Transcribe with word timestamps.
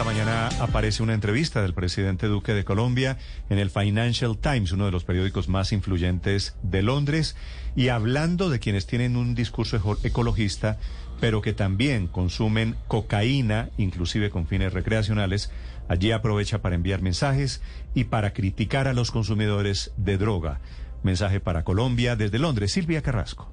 Esta 0.00 0.12
mañana 0.12 0.48
aparece 0.60 1.02
una 1.02 1.12
entrevista 1.12 1.60
del 1.60 1.74
presidente 1.74 2.26
Duque 2.26 2.54
de 2.54 2.64
Colombia 2.64 3.18
en 3.50 3.58
el 3.58 3.68
Financial 3.68 4.38
Times, 4.38 4.72
uno 4.72 4.86
de 4.86 4.92
los 4.92 5.04
periódicos 5.04 5.46
más 5.46 5.72
influyentes 5.72 6.56
de 6.62 6.82
Londres, 6.82 7.36
y 7.76 7.88
hablando 7.88 8.48
de 8.48 8.60
quienes 8.60 8.86
tienen 8.86 9.14
un 9.18 9.34
discurso 9.34 9.76
eco- 9.76 9.98
ecologista, 10.02 10.78
pero 11.20 11.42
que 11.42 11.52
también 11.52 12.06
consumen 12.06 12.76
cocaína, 12.88 13.68
inclusive 13.76 14.30
con 14.30 14.46
fines 14.46 14.72
recreacionales, 14.72 15.52
allí 15.86 16.12
aprovecha 16.12 16.62
para 16.62 16.76
enviar 16.76 17.02
mensajes 17.02 17.60
y 17.94 18.04
para 18.04 18.32
criticar 18.32 18.88
a 18.88 18.94
los 18.94 19.10
consumidores 19.10 19.92
de 19.98 20.16
droga. 20.16 20.60
Mensaje 21.02 21.40
para 21.40 21.62
Colombia 21.62 22.16
desde 22.16 22.38
Londres, 22.38 22.72
Silvia 22.72 23.02
Carrasco. 23.02 23.52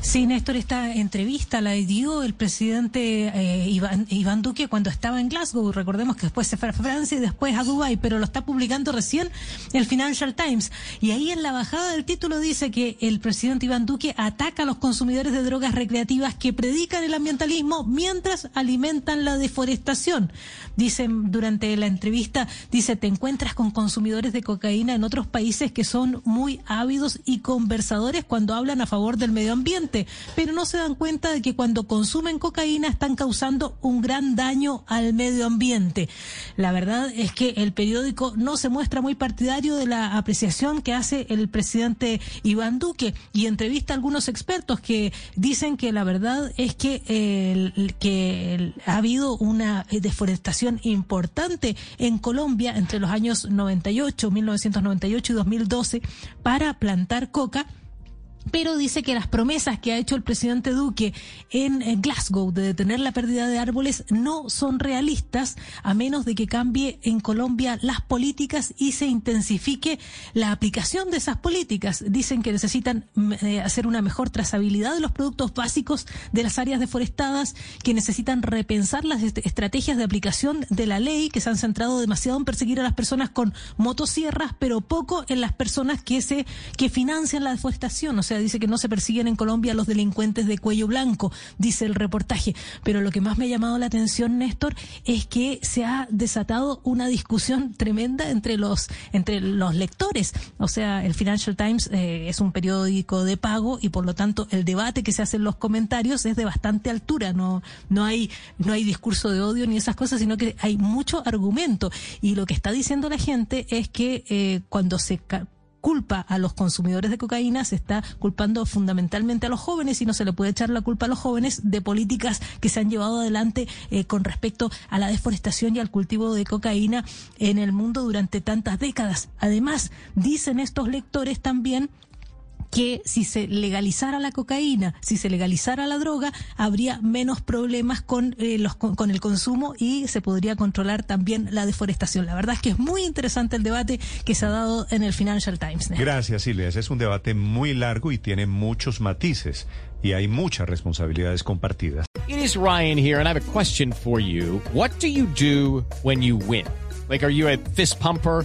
Sí, 0.00 0.26
Néstor, 0.26 0.56
esta 0.56 0.94
entrevista 0.94 1.60
la 1.60 1.72
dio 1.72 2.22
el 2.22 2.32
presidente 2.32 3.32
eh, 3.34 3.68
Iván, 3.68 4.42
Duque 4.42 4.68
cuando 4.68 4.90
estaba 4.90 5.20
en 5.20 5.28
Glasgow. 5.28 5.72
Recordemos 5.72 6.16
que 6.16 6.22
después 6.22 6.46
se 6.46 6.56
fue 6.56 6.68
a 6.68 6.72
Francia 6.72 7.18
y 7.18 7.20
después 7.20 7.56
a 7.56 7.64
Dubái, 7.64 7.96
pero 7.96 8.18
lo 8.18 8.24
está 8.24 8.44
publicando 8.44 8.92
recién 8.92 9.28
el 9.72 9.86
Financial 9.86 10.34
Times. 10.34 10.70
Y 11.00 11.10
ahí 11.10 11.30
en 11.30 11.42
la 11.42 11.52
bajada 11.52 11.92
del 11.92 12.04
título 12.04 12.38
dice 12.38 12.70
que 12.70 12.96
el 13.00 13.18
presidente 13.18 13.66
Iván 13.66 13.86
Duque 13.86 14.14
ataca 14.16 14.62
a 14.62 14.66
los 14.66 14.76
consumidores 14.78 15.32
de 15.32 15.42
drogas 15.42 15.74
recreativas 15.74 16.34
que 16.36 16.52
predican 16.52 17.02
el 17.02 17.14
ambientalismo 17.14 17.84
mientras 17.84 18.50
alimentan 18.54 19.24
la 19.24 19.36
deforestación. 19.36 20.32
Dice 20.76 21.08
durante 21.08 21.76
la 21.76 21.86
entrevista, 21.86 22.46
dice, 22.70 22.94
te 22.94 23.08
encuentras 23.08 23.54
con 23.54 23.72
consumidores 23.72 24.32
de 24.32 24.44
cocaína 24.44 24.94
en 24.94 25.02
otros 25.02 25.26
países 25.26 25.72
que 25.72 25.84
son 25.84 26.22
muy 26.24 26.60
ávidos 26.66 27.18
y 27.24 27.40
conversadores 27.40 28.24
cuando 28.24 28.54
hablan 28.54 28.80
a 28.80 28.86
favor 28.86 29.16
del 29.16 29.32
medio 29.32 29.52
ambiente, 29.52 29.87
pero 30.34 30.52
no 30.52 30.66
se 30.66 30.78
dan 30.78 30.94
cuenta 30.94 31.32
de 31.32 31.42
que 31.42 31.54
cuando 31.54 31.86
consumen 31.86 32.38
cocaína 32.38 32.88
están 32.88 33.16
causando 33.16 33.76
un 33.82 34.00
gran 34.00 34.36
daño 34.36 34.84
al 34.86 35.14
medio 35.14 35.46
ambiente. 35.46 36.08
La 36.56 36.72
verdad 36.72 37.10
es 37.14 37.32
que 37.32 37.50
el 37.56 37.72
periódico 37.72 38.34
no 38.36 38.56
se 38.56 38.68
muestra 38.68 39.00
muy 39.00 39.14
partidario 39.14 39.76
de 39.76 39.86
la 39.86 40.16
apreciación 40.16 40.82
que 40.82 40.94
hace 40.94 41.26
el 41.30 41.48
presidente 41.48 42.20
Iván 42.42 42.78
Duque 42.78 43.14
y 43.32 43.46
entrevista 43.46 43.92
a 43.92 43.96
algunos 43.96 44.28
expertos 44.28 44.80
que 44.80 45.12
dicen 45.36 45.76
que 45.76 45.92
la 45.92 46.04
verdad 46.04 46.52
es 46.56 46.74
que, 46.74 47.02
que 47.98 48.74
ha 48.86 48.96
habido 48.96 49.36
una 49.36 49.86
deforestación 49.90 50.80
importante 50.82 51.76
en 51.98 52.18
Colombia 52.18 52.76
entre 52.76 52.98
los 53.00 53.10
años 53.10 53.48
98, 53.50 54.30
1998 54.30 55.32
y 55.32 55.36
2012 55.36 56.02
para 56.42 56.74
plantar 56.78 57.30
coca 57.30 57.66
pero 58.50 58.76
dice 58.76 59.02
que 59.02 59.14
las 59.14 59.26
promesas 59.26 59.78
que 59.78 59.92
ha 59.92 59.98
hecho 59.98 60.14
el 60.16 60.22
presidente 60.22 60.70
Duque 60.70 61.12
en, 61.50 61.82
en 61.82 62.00
Glasgow 62.00 62.50
de 62.52 62.62
detener 62.62 62.98
la 63.00 63.12
pérdida 63.12 63.46
de 63.46 63.58
árboles 63.58 64.04
no 64.10 64.48
son 64.48 64.78
realistas 64.78 65.56
a 65.82 65.92
menos 65.94 66.24
de 66.24 66.34
que 66.34 66.46
cambie 66.46 66.98
en 67.02 67.20
Colombia 67.20 67.78
las 67.82 68.00
políticas 68.00 68.72
y 68.78 68.92
se 68.92 69.06
intensifique 69.06 69.98
la 70.32 70.50
aplicación 70.52 71.10
de 71.10 71.18
esas 71.18 71.36
políticas. 71.36 72.02
Dicen 72.08 72.42
que 72.42 72.52
necesitan 72.52 73.04
mm, 73.14 73.32
eh, 73.42 73.60
hacer 73.60 73.86
una 73.86 74.00
mejor 74.02 74.30
trazabilidad 74.30 74.94
de 74.94 75.00
los 75.00 75.12
productos 75.12 75.52
básicos 75.52 76.06
de 76.32 76.42
las 76.42 76.58
áreas 76.58 76.80
deforestadas, 76.80 77.54
que 77.82 77.92
necesitan 77.94 78.42
repensar 78.42 79.04
las 79.04 79.22
est- 79.22 79.38
estrategias 79.44 79.96
de 79.98 80.04
aplicación 80.04 80.64
de 80.70 80.86
la 80.86 81.00
ley, 81.00 81.28
que 81.28 81.40
se 81.40 81.50
han 81.50 81.56
centrado 81.58 82.00
demasiado 82.00 82.38
en 82.38 82.44
perseguir 82.44 82.80
a 82.80 82.82
las 82.82 82.94
personas 82.94 83.30
con 83.30 83.52
motosierras, 83.76 84.52
pero 84.58 84.80
poco 84.80 85.24
en 85.28 85.40
las 85.40 85.52
personas 85.52 86.02
que 86.02 86.22
se 86.22 86.46
que 86.76 86.88
financian 86.88 87.44
la 87.44 87.50
deforestación. 87.50 88.18
Sea, 88.28 88.38
dice 88.38 88.60
que 88.60 88.66
no 88.66 88.78
se 88.78 88.88
persiguen 88.88 89.28
en 89.28 89.36
Colombia 89.36 89.74
los 89.74 89.86
delincuentes 89.86 90.46
de 90.46 90.58
cuello 90.58 90.86
blanco, 90.86 91.32
dice 91.58 91.84
el 91.84 91.94
reportaje. 91.94 92.54
Pero 92.84 93.00
lo 93.00 93.10
que 93.10 93.20
más 93.20 93.38
me 93.38 93.46
ha 93.46 93.48
llamado 93.48 93.78
la 93.78 93.86
atención, 93.86 94.38
Néstor, 94.38 94.74
es 95.04 95.26
que 95.26 95.58
se 95.62 95.84
ha 95.84 96.06
desatado 96.10 96.80
una 96.84 97.08
discusión 97.08 97.74
tremenda 97.74 98.30
entre 98.30 98.56
los 98.56 98.88
entre 99.12 99.40
los 99.40 99.74
lectores. 99.74 100.32
O 100.58 100.68
sea, 100.68 101.04
el 101.04 101.14
Financial 101.14 101.56
Times 101.56 101.88
eh, 101.92 102.28
es 102.28 102.40
un 102.40 102.52
periódico 102.52 103.24
de 103.24 103.36
pago 103.36 103.78
y 103.80 103.88
por 103.88 104.04
lo 104.04 104.14
tanto 104.14 104.46
el 104.50 104.64
debate 104.64 105.02
que 105.02 105.12
se 105.12 105.22
hace 105.22 105.36
en 105.36 105.44
los 105.44 105.56
comentarios 105.56 106.26
es 106.26 106.36
de 106.36 106.44
bastante 106.44 106.90
altura. 106.90 107.32
No 107.32 107.62
no 107.88 108.04
hay 108.04 108.30
no 108.58 108.72
hay 108.72 108.84
discurso 108.84 109.30
de 109.30 109.40
odio 109.40 109.66
ni 109.66 109.76
esas 109.76 109.96
cosas, 109.96 110.20
sino 110.20 110.36
que 110.36 110.56
hay 110.60 110.76
mucho 110.76 111.22
argumento. 111.26 111.90
Y 112.20 112.34
lo 112.34 112.46
que 112.46 112.54
está 112.54 112.72
diciendo 112.72 113.08
la 113.08 113.18
gente 113.18 113.66
es 113.70 113.88
que 113.88 114.24
eh, 114.28 114.60
cuando 114.68 114.98
se 114.98 115.18
culpa 115.80 116.20
a 116.20 116.38
los 116.38 116.52
consumidores 116.54 117.10
de 117.10 117.18
cocaína, 117.18 117.64
se 117.64 117.76
está 117.76 118.02
culpando 118.18 118.66
fundamentalmente 118.66 119.46
a 119.46 119.48
los 119.48 119.60
jóvenes 119.60 120.00
y 120.00 120.06
no 120.06 120.14
se 120.14 120.24
le 120.24 120.32
puede 120.32 120.50
echar 120.50 120.70
la 120.70 120.80
culpa 120.80 121.06
a 121.06 121.08
los 121.08 121.18
jóvenes 121.18 121.70
de 121.70 121.80
políticas 121.80 122.40
que 122.60 122.68
se 122.68 122.80
han 122.80 122.90
llevado 122.90 123.20
adelante 123.20 123.68
eh, 123.90 124.04
con 124.04 124.24
respecto 124.24 124.70
a 124.90 124.98
la 124.98 125.08
deforestación 125.08 125.76
y 125.76 125.80
al 125.80 125.90
cultivo 125.90 126.34
de 126.34 126.44
cocaína 126.44 127.04
en 127.38 127.58
el 127.58 127.72
mundo 127.72 128.02
durante 128.02 128.40
tantas 128.40 128.78
décadas. 128.78 129.28
Además, 129.38 129.90
dicen 130.14 130.60
estos 130.60 130.88
lectores 130.88 131.40
también 131.40 131.90
que 132.70 133.02
si 133.04 133.24
se 133.24 133.46
legalizara 133.46 134.18
la 134.18 134.32
cocaína, 134.32 134.94
si 135.00 135.16
se 135.16 135.30
legalizara 135.30 135.86
la 135.86 135.98
droga, 135.98 136.32
habría 136.56 137.00
menos 137.00 137.40
problemas 137.40 138.02
con, 138.02 138.34
eh, 138.38 138.58
los, 138.58 138.74
con, 138.74 138.94
con 138.94 139.10
el 139.10 139.20
consumo 139.20 139.74
y 139.78 140.08
se 140.08 140.20
podría 140.20 140.56
controlar 140.56 141.02
también 141.02 141.48
la 141.52 141.66
deforestación. 141.66 142.26
La 142.26 142.34
verdad 142.34 142.54
es 142.54 142.62
que 142.62 142.70
es 142.70 142.78
muy 142.78 143.04
interesante 143.04 143.56
el 143.56 143.62
debate 143.62 144.00
que 144.24 144.34
se 144.34 144.46
ha 144.46 144.50
dado 144.50 144.86
en 144.90 145.02
el 145.02 145.12
Financial 145.12 145.58
Times. 145.58 145.90
Néstor. 145.90 145.98
Gracias, 145.98 146.42
Silvia. 146.42 146.68
Ese 146.68 146.80
es 146.80 146.90
un 146.90 146.98
debate 146.98 147.34
muy 147.34 147.74
largo 147.74 148.12
y 148.12 148.18
tiene 148.18 148.46
muchos 148.46 149.00
matices 149.00 149.66
y 150.02 150.12
hay 150.12 150.28
muchas 150.28 150.68
responsabilidades 150.68 151.42
compartidas. 151.42 152.06
It 152.28 152.38
is 152.38 152.56
Ryan 152.56 152.98
here, 152.98 153.18
and 153.18 153.26
I 153.26 153.30
have 153.30 153.40
a 153.40 153.52
question 153.52 153.92
for 153.92 154.20
you. 154.20 154.60
What 154.72 154.90
do 155.00 155.08
you 155.08 155.26
do 155.26 155.84
when 156.02 156.22
you 156.22 156.36
win? 156.36 156.66
Like, 157.08 157.24
are 157.24 157.32
you 157.32 157.48
a 157.48 157.56
fist 157.74 157.98
pumper? 157.98 158.44